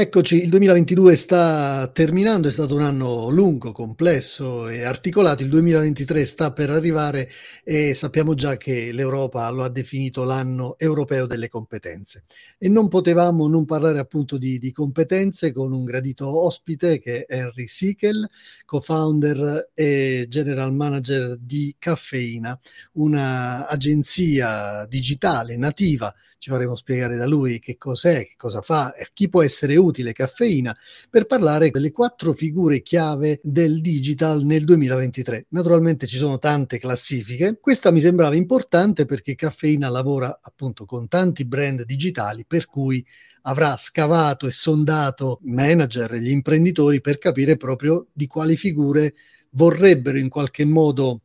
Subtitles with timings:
[0.00, 6.24] Eccoci, il 2022 sta terminando, è stato un anno lungo, complesso e articolato, il 2023
[6.24, 7.28] sta per arrivare
[7.64, 12.26] e sappiamo già che l'Europa lo ha definito l'anno europeo delle competenze.
[12.58, 17.36] E non potevamo non parlare appunto di, di competenze con un gradito ospite che è
[17.36, 18.24] Henry Sickel,
[18.66, 22.56] co-founder e general manager di Caffeina,
[22.92, 29.42] un'agenzia digitale nativa, ci faremo spiegare da lui che cos'è, che cosa fa, chi può
[29.42, 30.76] essere utile utile caffeina
[31.10, 35.46] per parlare delle quattro figure chiave del digital nel 2023.
[35.50, 41.44] Naturalmente ci sono tante classifiche, questa mi sembrava importante perché caffeina lavora appunto con tanti
[41.44, 43.04] brand digitali per cui
[43.42, 49.14] avrà scavato e sondato i manager e gli imprenditori per capire proprio di quali figure
[49.50, 51.22] vorrebbero in qualche modo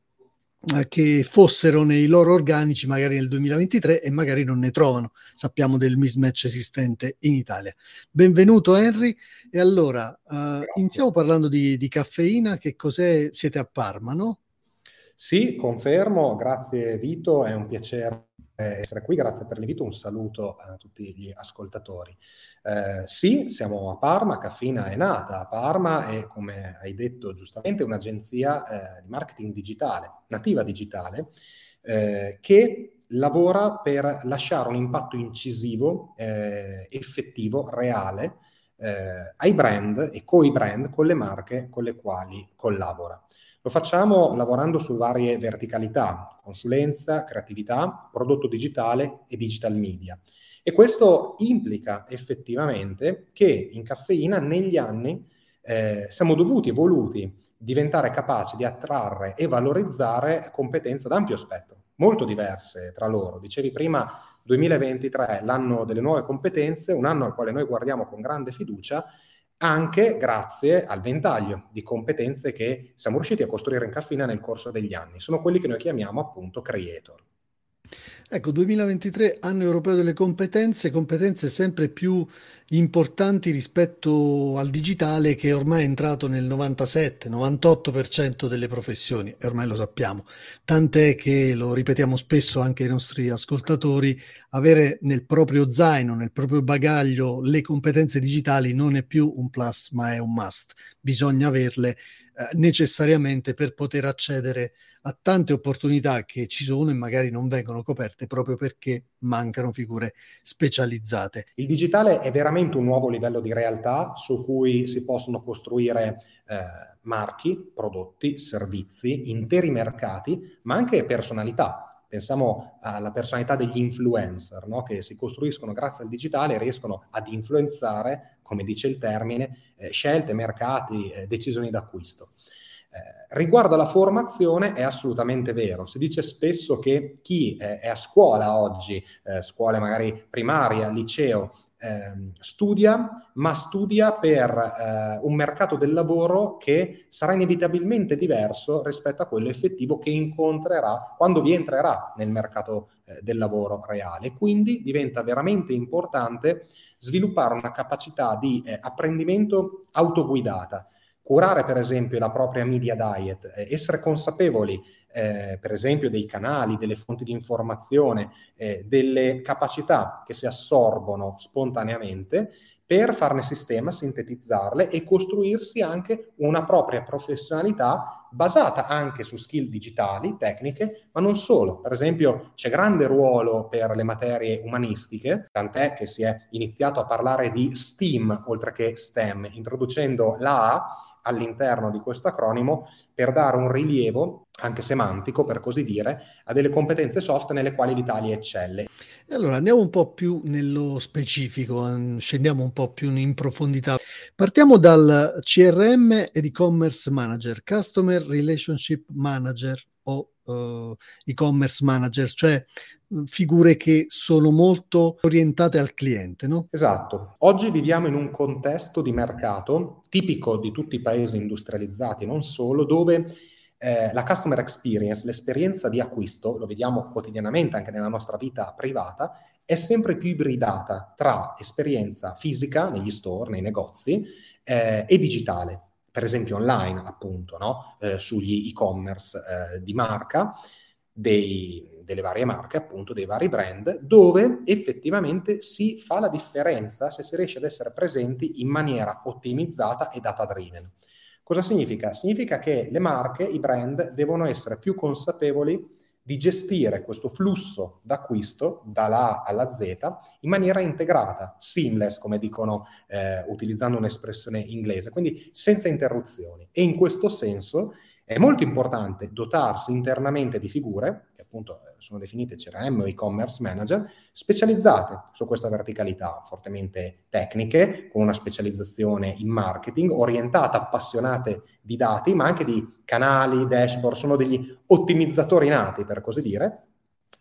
[0.87, 5.11] che fossero nei loro organici magari nel 2023 e magari non ne trovano.
[5.33, 7.73] Sappiamo del mismatch esistente in Italia.
[8.09, 9.15] Benvenuto Henry.
[9.51, 12.57] E allora, uh, iniziamo parlando di, di, caffeina.
[12.57, 13.29] Che cos'è?
[13.31, 14.39] Siete a Parma, no?
[15.13, 16.35] Sì, confermo.
[16.35, 21.31] Grazie Vito, è un piacere essere qui, grazie per l'invito, un saluto a tutti gli
[21.35, 22.15] ascoltatori.
[22.63, 27.83] Eh, sì, siamo a Parma, Caffina è nata a Parma e come hai detto giustamente
[27.83, 31.29] un'agenzia eh, di marketing digitale, nativa digitale,
[31.81, 38.37] eh, che lavora per lasciare un impatto incisivo, eh, effettivo, reale
[38.77, 43.22] eh, ai brand e coi brand, con le marche con le quali collabora.
[43.65, 50.19] Lo facciamo lavorando su varie verticalità, consulenza, creatività, prodotto digitale e digital media.
[50.61, 55.25] E questo implica effettivamente che in caffeina negli anni
[55.61, 61.83] eh, siamo dovuti e voluti diventare capaci di attrarre e valorizzare competenze ad ampio spettro,
[61.95, 63.39] molto diverse tra loro.
[63.39, 64.11] Dicevi prima
[64.43, 69.05] 2023, l'anno delle nuove competenze, un anno al quale noi guardiamo con grande fiducia
[69.63, 74.71] anche grazie al ventaglio di competenze che siamo riusciti a costruire in Caffina nel corso
[74.71, 75.21] degli anni.
[75.21, 77.23] Sono quelli che noi chiamiamo appunto creator.
[78.29, 82.25] Ecco, 2023, anno europeo delle competenze, competenze sempre più
[82.69, 89.75] importanti rispetto al digitale che ormai è entrato nel 97-98% delle professioni, e ormai lo
[89.75, 90.25] sappiamo.
[90.65, 94.19] Tant'è che, lo ripetiamo spesso anche ai nostri ascoltatori,
[94.51, 99.91] avere nel proprio zaino, nel proprio bagaglio le competenze digitali non è più un plus,
[99.91, 100.73] ma è un must.
[100.99, 101.95] Bisogna averle
[102.35, 104.73] eh, necessariamente per poter accedere
[105.03, 110.13] a tante opportunità che ci sono e magari non vengono coperte proprio perché mancano figure
[110.41, 111.47] specializzate.
[111.55, 116.17] Il digitale è veramente un nuovo livello di realtà su cui si possono costruire
[116.47, 116.65] eh,
[117.01, 121.92] marchi, prodotti, servizi, interi mercati, ma anche personalità.
[122.13, 124.83] Pensiamo alla personalità degli influencer, no?
[124.83, 129.89] che si costruiscono grazie al digitale e riescono ad influenzare, come dice il termine, eh,
[129.89, 132.33] scelte, mercati, eh, decisioni d'acquisto.
[132.91, 137.95] Eh, riguardo alla formazione è assolutamente vero, si dice spesso che chi eh, è a
[137.95, 145.75] scuola oggi, eh, scuole magari primaria, liceo, eh, studia, ma studia per eh, un mercato
[145.75, 152.13] del lavoro che sarà inevitabilmente diverso rispetto a quello effettivo che incontrerà quando vi entrerà
[152.15, 154.31] nel mercato eh, del lavoro reale.
[154.31, 156.67] Quindi diventa veramente importante
[156.99, 160.87] sviluppare una capacità di eh, apprendimento autoguidata,
[161.23, 164.79] curare per esempio la propria media diet, eh, essere consapevoli
[165.13, 171.35] eh, per esempio dei canali, delle fonti di informazione, eh, delle capacità che si assorbono
[171.37, 172.51] spontaneamente
[172.85, 180.35] per farne sistema, sintetizzarle e costruirsi anche una propria professionalità basata anche su skill digitali,
[180.37, 181.79] tecniche, ma non solo.
[181.79, 187.05] Per esempio c'è grande ruolo per le materie umanistiche, tant'è che si è iniziato a
[187.05, 190.85] parlare di STEAM oltre che STEM, introducendo la A
[191.23, 196.69] all'interno di questo acronimo per dare un rilievo, anche semantico per così dire, a delle
[196.69, 198.87] competenze soft nelle quali l'Italia eccelle.
[199.29, 203.97] Allora andiamo un po' più nello specifico, mm, scendiamo un po' più in profondità.
[204.35, 212.63] Partiamo dal CRM ed e-commerce manager, Customer Relationship Manager o uh, e-commerce manager, cioè
[213.13, 216.67] mm, figure che sono molto orientate al cliente, no?
[216.69, 217.35] Esatto.
[217.39, 222.83] Oggi viviamo in un contesto di mercato tipico di tutti i paesi industrializzati, non solo,
[222.83, 223.33] dove
[223.83, 229.37] eh, la customer experience, l'esperienza di acquisto, lo vediamo quotidianamente anche nella nostra vita privata,
[229.65, 234.25] è sempre più ibridata tra esperienza fisica negli store, nei negozi
[234.63, 237.97] eh, e digitale, per esempio online appunto, no?
[237.99, 240.53] eh, sugli e-commerce eh, di marca,
[241.11, 247.21] dei, delle varie marche, appunto dei vari brand, dove effettivamente si fa la differenza se
[247.21, 250.89] si riesce ad essere presenti in maniera ottimizzata e data driven.
[251.43, 252.13] Cosa significa?
[252.13, 258.81] Significa che le marche, i brand devono essere più consapevoli di gestire questo flusso d'acquisto
[258.85, 259.97] dalla A alla Z
[260.39, 266.65] in maniera integrata, seamless, come dicono eh, utilizzando un'espressione inglese, quindi senza interruzioni.
[266.71, 267.93] E in questo senso
[268.23, 274.09] è molto importante dotarsi internamente di figure, appunto eh, sono definite CRM o e-commerce manager,
[274.31, 282.33] specializzate su questa verticalità, fortemente tecniche, con una specializzazione in marketing, orientate, appassionate di dati,
[282.33, 286.87] ma anche di canali, dashboard, sono degli ottimizzatori nati, per così dire,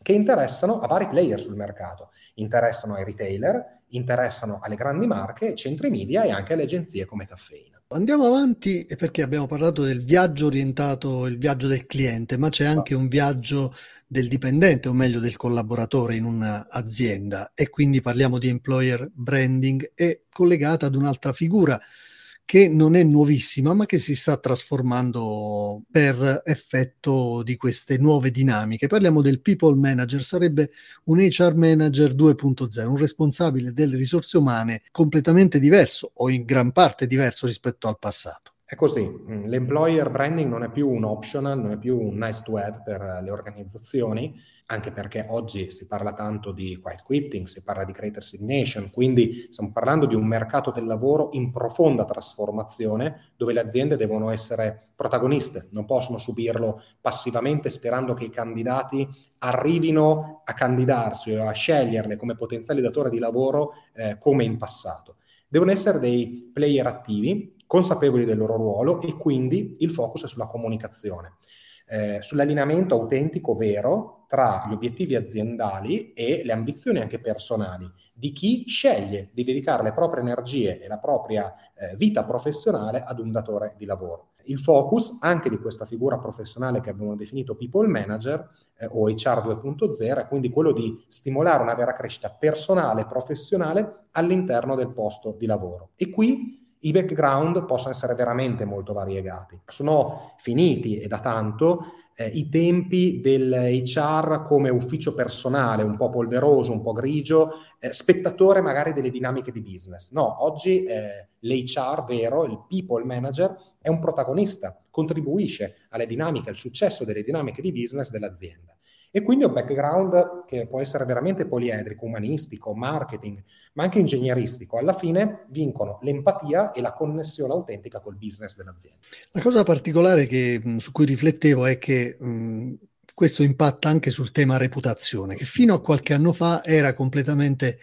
[0.02, 5.88] che interessano a vari player sul mercato, interessano ai retailer, interessano alle grandi marche, centri
[5.88, 7.81] media e anche alle agenzie come Caffeina.
[7.92, 12.94] Andiamo avanti perché abbiamo parlato del viaggio orientato, il viaggio del cliente, ma c'è anche
[12.94, 13.74] un viaggio
[14.06, 17.52] del dipendente, o meglio del collaboratore in un'azienda.
[17.54, 21.78] E quindi parliamo di employer branding e collegata ad un'altra figura
[22.44, 28.86] che non è nuovissima, ma che si sta trasformando per effetto di queste nuove dinamiche.
[28.88, 30.70] Parliamo del people manager, sarebbe
[31.04, 37.06] un HR manager 2.0, un responsabile delle risorse umane completamente diverso o in gran parte
[37.06, 38.51] diverso rispetto al passato.
[38.72, 42.40] È così, mm, l'employer branding non è più un optional, non è più un nice
[42.42, 44.34] to have per le organizzazioni,
[44.68, 49.48] anche perché oggi si parla tanto di quiet quitting, si parla di great resignation, quindi
[49.50, 54.92] stiamo parlando di un mercato del lavoro in profonda trasformazione dove le aziende devono essere
[54.94, 59.06] protagoniste, non possono subirlo passivamente sperando che i candidati
[59.40, 65.16] arrivino a candidarsi o a sceglierle come potenziali datori di lavoro eh, come in passato.
[65.46, 70.44] Devono essere dei player attivi consapevoli del loro ruolo e quindi il focus è sulla
[70.44, 71.36] comunicazione,
[71.86, 78.64] eh, sull'allineamento autentico vero tra gli obiettivi aziendali e le ambizioni anche personali di chi
[78.66, 83.74] sceglie di dedicare le proprie energie e la propria eh, vita professionale ad un datore
[83.78, 84.32] di lavoro.
[84.44, 89.46] Il focus anche di questa figura professionale che abbiamo definito people manager eh, o HR
[89.46, 95.34] 2.0 è quindi quello di stimolare una vera crescita personale e professionale all'interno del posto
[95.38, 95.92] di lavoro.
[95.96, 99.60] E qui i background possono essere veramente molto variegati.
[99.66, 106.10] Sono finiti e da tanto eh, i tempi del HR come ufficio personale, un po'
[106.10, 110.12] polveroso, un po' grigio, eh, spettatore magari delle dinamiche di business.
[110.12, 116.56] No, oggi eh, l'HR vero, il people manager, è un protagonista, contribuisce alle dinamiche, al
[116.56, 118.76] successo delle dinamiche di business dell'azienda.
[119.14, 123.44] E quindi un background che può essere veramente poliedrico, umanistico, marketing,
[123.74, 124.78] ma anche ingegneristico.
[124.78, 129.00] Alla fine vincono l'empatia e la connessione autentica col business dell'azienda.
[129.32, 132.72] La cosa particolare che, su cui riflettevo è che mh,
[133.12, 137.76] questo impatta anche sul tema reputazione, che fino a qualche anno fa era completamente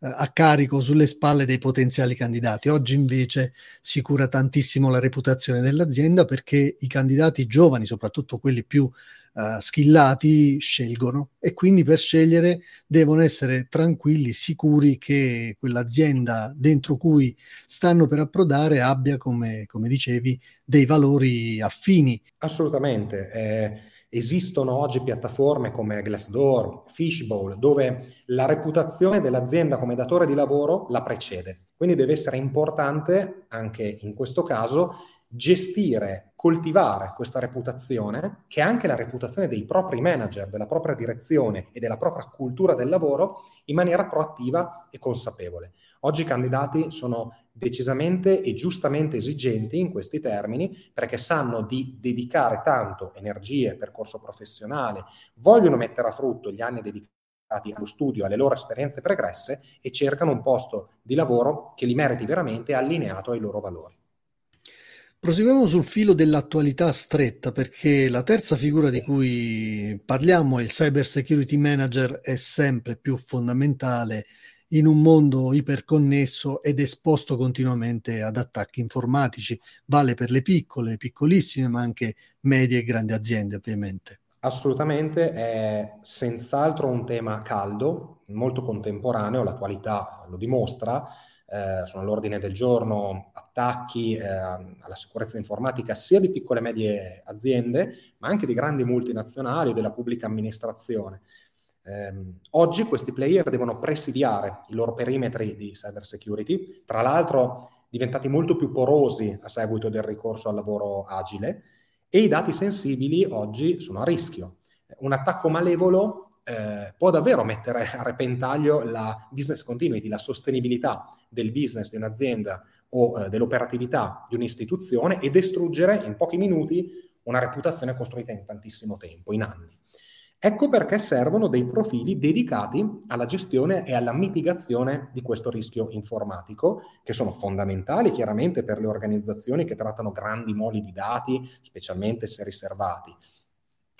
[0.00, 2.68] a carico sulle spalle dei potenziali candidati.
[2.68, 8.90] Oggi invece si cura tantissimo la reputazione dell'azienda perché i candidati giovani, soprattutto quelli più
[9.34, 17.36] uh, skillati, scelgono e quindi per scegliere devono essere tranquilli, sicuri che quell'azienda dentro cui
[17.66, 22.20] stanno per approdare abbia, come, come dicevi, dei valori affini.
[22.38, 23.30] Assolutamente.
[23.30, 30.86] Eh Esistono oggi piattaforme come Glassdoor, Fishbowl, dove la reputazione dell'azienda come datore di lavoro
[30.90, 31.70] la precede.
[31.76, 34.98] Quindi deve essere importante, anche in questo caso,
[35.34, 41.68] gestire, coltivare questa reputazione, che è anche la reputazione dei propri manager, della propria direzione
[41.72, 45.72] e della propria cultura del lavoro, in maniera proattiva e consapevole.
[46.00, 52.60] Oggi i candidati sono decisamente e giustamente esigenti in questi termini perché sanno di dedicare
[52.64, 55.04] tanto energie, percorso professionale,
[55.36, 60.30] vogliono mettere a frutto gli anni dedicati allo studio, alle loro esperienze pregresse e cercano
[60.30, 63.96] un posto di lavoro che li meriti veramente allineato ai loro valori.
[65.24, 71.56] Proseguiamo sul filo dell'attualità stretta perché la terza figura di cui parliamo, il Cyber Security
[71.56, 74.26] Manager, è sempre più fondamentale
[74.72, 79.58] in un mondo iperconnesso ed esposto continuamente ad attacchi informatici.
[79.86, 84.20] Vale per le piccole, piccolissime, ma anche medie e grandi aziende, ovviamente.
[84.40, 91.02] Assolutamente, è senz'altro un tema caldo, molto contemporaneo, l'attualità lo dimostra.
[91.46, 97.22] Eh, sono all'ordine del giorno attacchi eh, alla sicurezza informatica sia di piccole e medie
[97.24, 101.22] aziende, ma anche di grandi multinazionali o della pubblica amministrazione.
[101.82, 102.12] Eh,
[102.50, 108.56] oggi questi player devono presidiare i loro perimetri di cyber security, tra l'altro diventati molto
[108.56, 111.62] più porosi a seguito del ricorso al lavoro agile
[112.08, 114.56] e i dati sensibili oggi sono a rischio.
[114.98, 121.50] Un attacco malevolo eh, può davvero mettere a repentaglio la business continuity, la sostenibilità del
[121.50, 126.90] business di un'azienda o eh, dell'operatività di un'istituzione e distruggere in pochi minuti
[127.24, 129.76] una reputazione costruita in tantissimo tempo, in anni.
[130.38, 136.82] Ecco perché servono dei profili dedicati alla gestione e alla mitigazione di questo rischio informatico,
[137.02, 142.44] che sono fondamentali chiaramente per le organizzazioni che trattano grandi moli di dati, specialmente se
[142.44, 143.16] riservati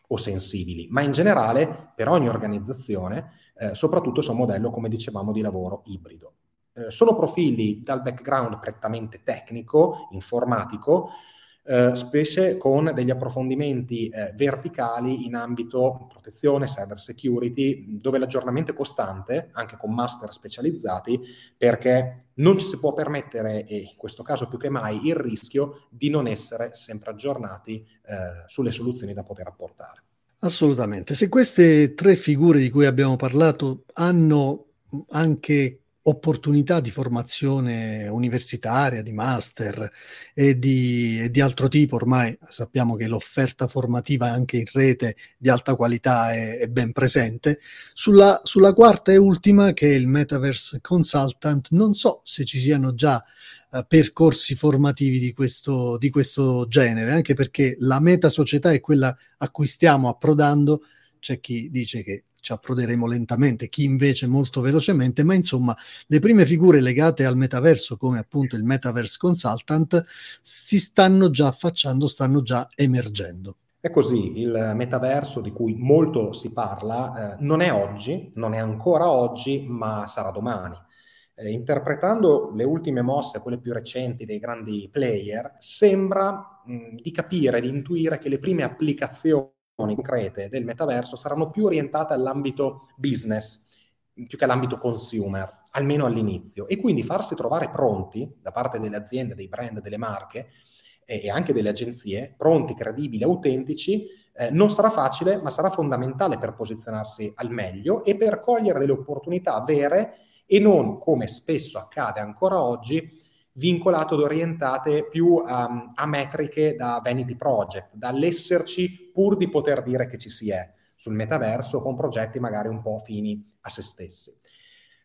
[0.09, 5.33] o sensibili, ma in generale per ogni organizzazione, eh, soprattutto è un modello, come dicevamo,
[5.33, 6.33] di lavoro ibrido.
[6.75, 11.11] Eh, sono profili dal background prettamente tecnico, informatico,
[11.67, 18.75] eh, specie con degli approfondimenti eh, verticali in ambito protezione, cyber security, dove l'aggiornamento è
[18.75, 21.21] costante, anche con master specializzati,
[21.57, 25.87] perché non ci si può permettere, e in questo caso più che mai, il rischio
[25.89, 30.03] di non essere sempre aggiornati eh, sulle soluzioni da poter apportare.
[30.41, 31.15] Assolutamente.
[31.15, 34.67] Se queste tre figure di cui abbiamo parlato hanno
[35.11, 39.91] anche opportunità di formazione universitaria, di master
[40.35, 41.97] e di, e di, altro tipo.
[41.97, 47.59] Ormai sappiamo che l'offerta formativa anche in rete di alta qualità è, è ben presente.
[47.95, 52.95] Sulla, sulla, quarta e ultima, che è il Metaverse Consultant, non so se ci siano
[52.95, 53.23] già
[53.71, 59.15] uh, percorsi formativi di questo, di questo genere, anche perché la meta società è quella
[59.39, 60.83] a cui stiamo approdando.
[61.19, 65.75] C'è chi dice che ci approderemo lentamente, chi invece molto velocemente, ma insomma
[66.09, 70.05] le prime figure legate al metaverso, come appunto il Metaverse Consultant,
[70.43, 73.57] si stanno già affacciando, stanno già emergendo.
[73.81, 78.59] È così, il metaverso di cui molto si parla eh, non è oggi, non è
[78.59, 80.77] ancora oggi, ma sarà domani.
[81.35, 87.63] Eh, interpretando le ultime mosse, quelle più recenti dei grandi player, sembra mh, di capire,
[87.63, 93.65] di intuire che le prime applicazioni concrete del metaverso saranno più orientate all'ambito business
[94.15, 99.35] più che all'ambito consumer, almeno all'inizio, e quindi farsi trovare pronti da parte delle aziende,
[99.35, 100.51] dei brand, delle marche
[101.05, 106.39] e, e anche delle agenzie, pronti, credibili, autentici, eh, non sarà facile, ma sarà fondamentale
[106.39, 112.21] per posizionarsi al meglio e per cogliere delle opportunità vere e non, come spesso accade
[112.21, 113.21] ancora oggi,
[113.57, 120.09] vincolate ed orientate più um, a metriche da vanity project, dall'esserci pur di poter dire
[120.09, 124.33] che ci si è sul metaverso con progetti magari un po' fini a se stessi.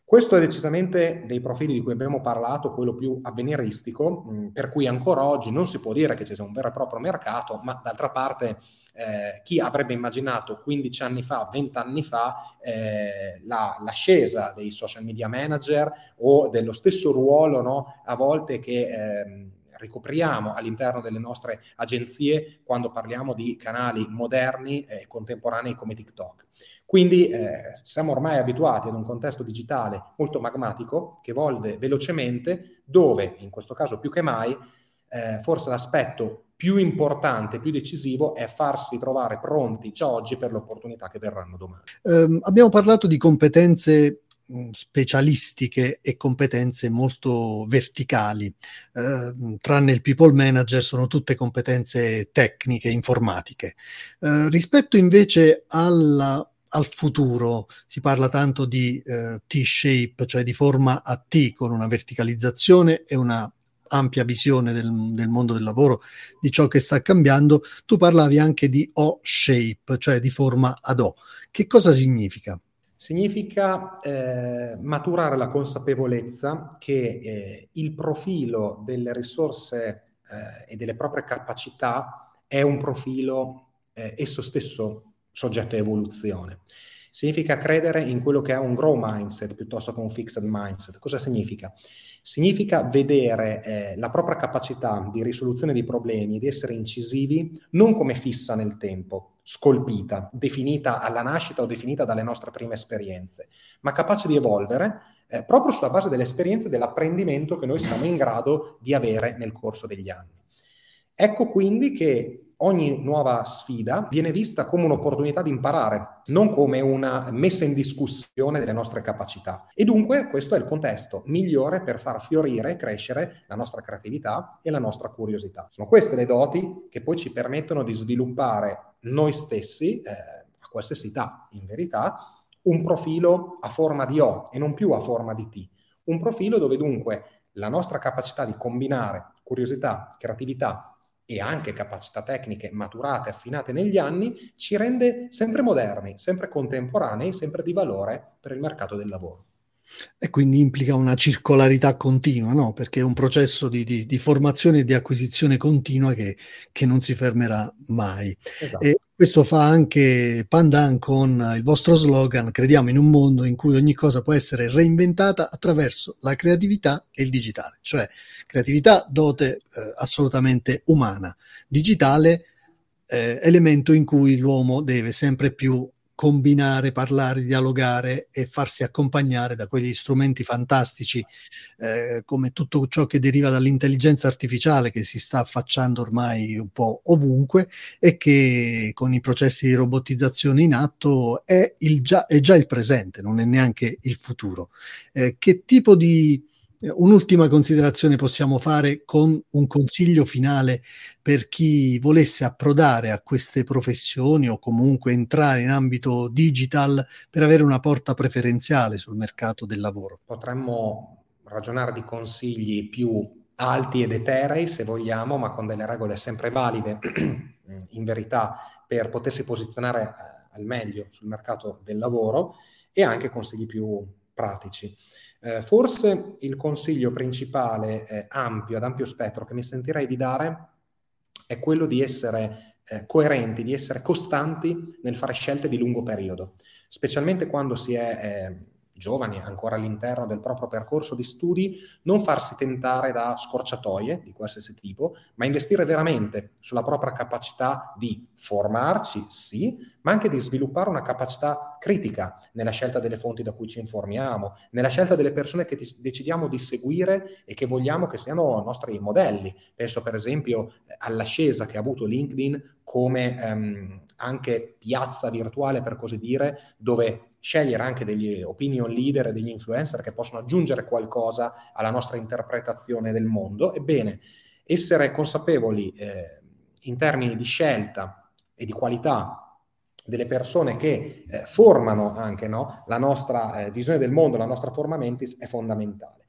[0.04, 4.88] Questo è decisamente dei profili di cui abbiamo parlato, quello più avveniristico, mh, per cui
[4.88, 7.80] ancora oggi non si può dire che ci sia un vero e proprio mercato, ma
[7.84, 8.58] d'altra parte
[8.94, 15.04] eh, chi avrebbe immaginato 15 anni fa, 20 anni fa, eh, la, l'ascesa dei social
[15.04, 18.88] media manager o dello stesso ruolo no, a volte che...
[18.88, 19.50] Eh,
[19.80, 26.46] ricopriamo all'interno delle nostre agenzie quando parliamo di canali moderni e contemporanei come TikTok.
[26.86, 33.36] Quindi eh, siamo ormai abituati ad un contesto digitale molto magmatico che evolve velocemente, dove
[33.40, 34.56] in questo caso più che mai
[35.10, 40.58] eh, forse l'aspetto più importante, più decisivo è farsi trovare pronti già oggi per le
[40.58, 41.84] opportunità che verranno domani.
[42.04, 44.24] Um, abbiamo parlato di competenze
[44.72, 48.54] specialistiche e competenze molto verticali.
[48.94, 53.76] Eh, tranne il people manager sono tutte competenze tecniche, informatiche.
[54.20, 61.04] Eh, rispetto invece alla, al futuro si parla tanto di eh, T-shape, cioè di forma
[61.04, 63.52] a T con una verticalizzazione e una
[63.92, 66.02] ampia visione del, del, mondo del lavoro,
[66.40, 71.16] di ciò che sta cambiando, tu parlavi anche di O-shape, cioè di forma ad O.
[71.50, 72.60] Che cosa significa?
[73.02, 81.24] Significa eh, maturare la consapevolezza che eh, il profilo delle risorse eh, e delle proprie
[81.24, 86.60] capacità è un profilo eh, esso stesso soggetto a evoluzione.
[87.10, 91.00] Significa credere in quello che è un grow mindset piuttosto che un fixed mindset.
[91.00, 91.72] Cosa significa?
[92.22, 97.94] Significa vedere eh, la propria capacità di risoluzione di problemi e di essere incisivi non
[97.94, 103.48] come fissa nel tempo, scolpita, definita alla nascita o definita dalle nostre prime esperienze,
[103.80, 108.06] ma capace di evolvere eh, proprio sulla base delle esperienze e dell'apprendimento che noi siamo
[108.06, 110.38] in grado di avere nel corso degli anni.
[111.16, 117.30] Ecco quindi che ogni nuova sfida viene vista come un'opportunità di imparare, non come una
[117.32, 119.66] messa in discussione delle nostre capacità.
[119.74, 124.60] E dunque questo è il contesto migliore per far fiorire e crescere la nostra creatività
[124.62, 125.68] e la nostra curiosità.
[125.70, 131.08] Sono queste le doti che poi ci permettono di sviluppare noi stessi, eh, a qualsiasi
[131.08, 132.18] età in verità,
[132.64, 135.70] un profilo a forma di O e non più a forma di T.
[136.06, 137.24] Un profilo dove dunque
[137.54, 140.96] la nostra capacità di combinare curiosità, creatività
[141.32, 147.62] e anche capacità tecniche maturate, affinate negli anni, ci rende sempre moderni, sempre contemporanei, sempre
[147.62, 149.46] di valore per il mercato del lavoro.
[150.18, 152.74] E quindi implica una circolarità continua, no?
[152.74, 156.36] Perché è un processo di, di, di formazione e di acquisizione continua che,
[156.72, 158.36] che non si fermerà mai.
[158.60, 158.84] Esatto.
[158.84, 163.76] E questo fa anche pandan con il vostro slogan, crediamo in un mondo in cui
[163.76, 168.08] ogni cosa può essere reinventata attraverso la creatività e il digitale, cioè
[168.48, 171.36] creatività dote eh, assolutamente umana,
[171.68, 172.46] digitale
[173.08, 175.86] eh, elemento in cui l'uomo deve sempre più
[176.20, 181.26] combinare, parlare, dialogare e farsi accompagnare da quegli strumenti fantastici
[181.78, 187.04] eh, come tutto ciò che deriva dall'intelligenza artificiale che si sta affacciando ormai un po'
[187.06, 192.68] ovunque e che con i processi di robotizzazione in atto è, già, è già, il
[192.68, 194.72] presente, non è neanche il futuro.
[195.14, 196.49] Eh, che tipo di
[196.82, 200.82] Un'ultima considerazione possiamo fare con un consiglio finale
[201.22, 207.64] per chi volesse approdare a queste professioni o comunque entrare in ambito digital per avere
[207.64, 210.22] una porta preferenziale sul mercato del lavoro.
[210.24, 216.50] Potremmo ragionare di consigli più alti ed eterei, se vogliamo, ma con delle regole sempre
[216.50, 217.00] valide,
[217.90, 218.56] in verità,
[218.88, 222.56] per potersi posizionare eh, al meglio sul mercato del lavoro
[222.94, 224.02] e anche consigli più
[224.34, 224.96] pratici.
[225.42, 230.68] Eh, forse il consiglio principale eh, ampio, ad ampio spettro, che mi sentirei di dare
[231.48, 236.56] è quello di essere eh, coerenti, di essere costanti nel fare scelte di lungo periodo,
[236.90, 238.58] specialmente quando si è eh,
[239.00, 244.76] giovani ancora all'interno del proprio percorso di studi, non farsi tentare da scorciatoie di qualsiasi
[244.76, 251.02] tipo, ma investire veramente sulla propria capacità di formarci, sì, ma anche di sviluppare una
[251.02, 255.78] capacità critica nella scelta delle fonti da cui ci informiamo, nella scelta delle persone che
[255.98, 259.56] decidiamo di seguire e che vogliamo che siano nostri modelli.
[259.74, 266.18] Penso per esempio all'ascesa che ha avuto LinkedIn come ehm, anche piazza virtuale, per così
[266.18, 271.90] dire, dove scegliere anche degli opinion leader e degli influencer che possono aggiungere qualcosa alla
[271.90, 273.74] nostra interpretazione del mondo.
[273.74, 274.20] Ebbene,
[274.64, 276.42] essere consapevoli eh,
[276.82, 279.58] in termini di scelta e di qualità
[280.06, 284.72] delle persone che eh, formano anche no, la nostra eh, visione del mondo, la nostra
[284.72, 286.28] forma mentis è fondamentale.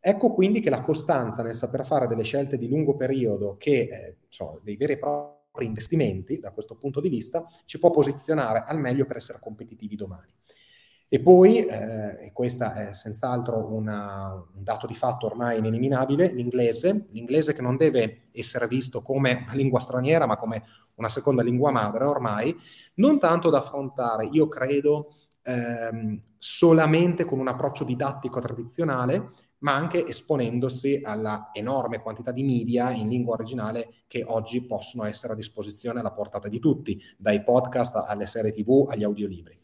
[0.00, 4.16] Ecco quindi che la costanza nel saper fare delle scelte di lungo periodo, che eh,
[4.28, 8.78] sono dei veri e propri investimenti da questo punto di vista, ci può posizionare al
[8.78, 10.32] meglio per essere competitivi domani.
[11.08, 17.06] E poi, eh, e questo è senz'altro una, un dato di fatto ormai ineliminabile, l'inglese,
[17.10, 20.64] l'inglese che non deve essere visto come una lingua straniera, ma come
[20.94, 22.56] una seconda lingua madre ormai,
[22.94, 29.30] non tanto da affrontare, io credo, ehm, solamente con un approccio didattico tradizionale,
[29.66, 35.32] ma anche esponendosi alla enorme quantità di media in lingua originale che oggi possono essere
[35.32, 39.58] a disposizione alla portata di tutti, dai podcast alle serie tv agli audiolibri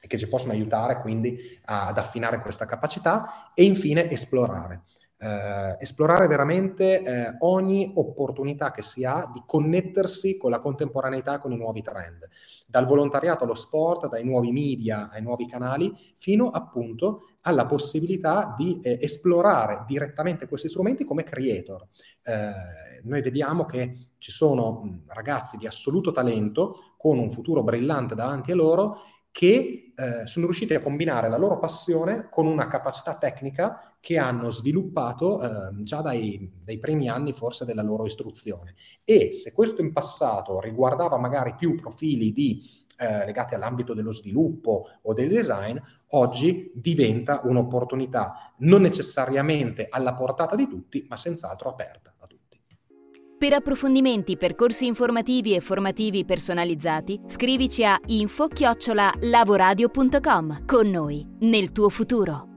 [0.00, 4.84] e che ci possono aiutare quindi ad affinare questa capacità e infine esplorare.
[5.24, 11.50] Eh, esplorare veramente eh, ogni opportunità che si ha di connettersi con la contemporaneità, con
[11.50, 12.28] i nuovi trend,
[12.66, 18.80] dal volontariato allo sport, dai nuovi media ai nuovi canali, fino appunto alla possibilità di
[18.82, 21.86] eh, esplorare direttamente questi strumenti come creator.
[22.22, 28.52] Eh, noi vediamo che ci sono ragazzi di assoluto talento con un futuro brillante davanti
[28.52, 28.98] a loro
[29.30, 34.50] che eh, sono riusciti a combinare la loro passione con una capacità tecnica che hanno
[34.50, 38.74] sviluppato eh, già dai, dai, primi anni forse della loro istruzione.
[39.02, 44.88] E se questo in passato riguardava magari più profili di, eh, legati all'ambito dello sviluppo
[45.00, 52.12] o del design, oggi diventa un'opportunità non necessariamente alla portata di tutti, ma senz'altro aperta.
[53.36, 60.64] Per approfondimenti, percorsi informativi e formativi personalizzati, scrivici a info-lavoradio.com.
[60.64, 62.53] Con noi, nel tuo futuro.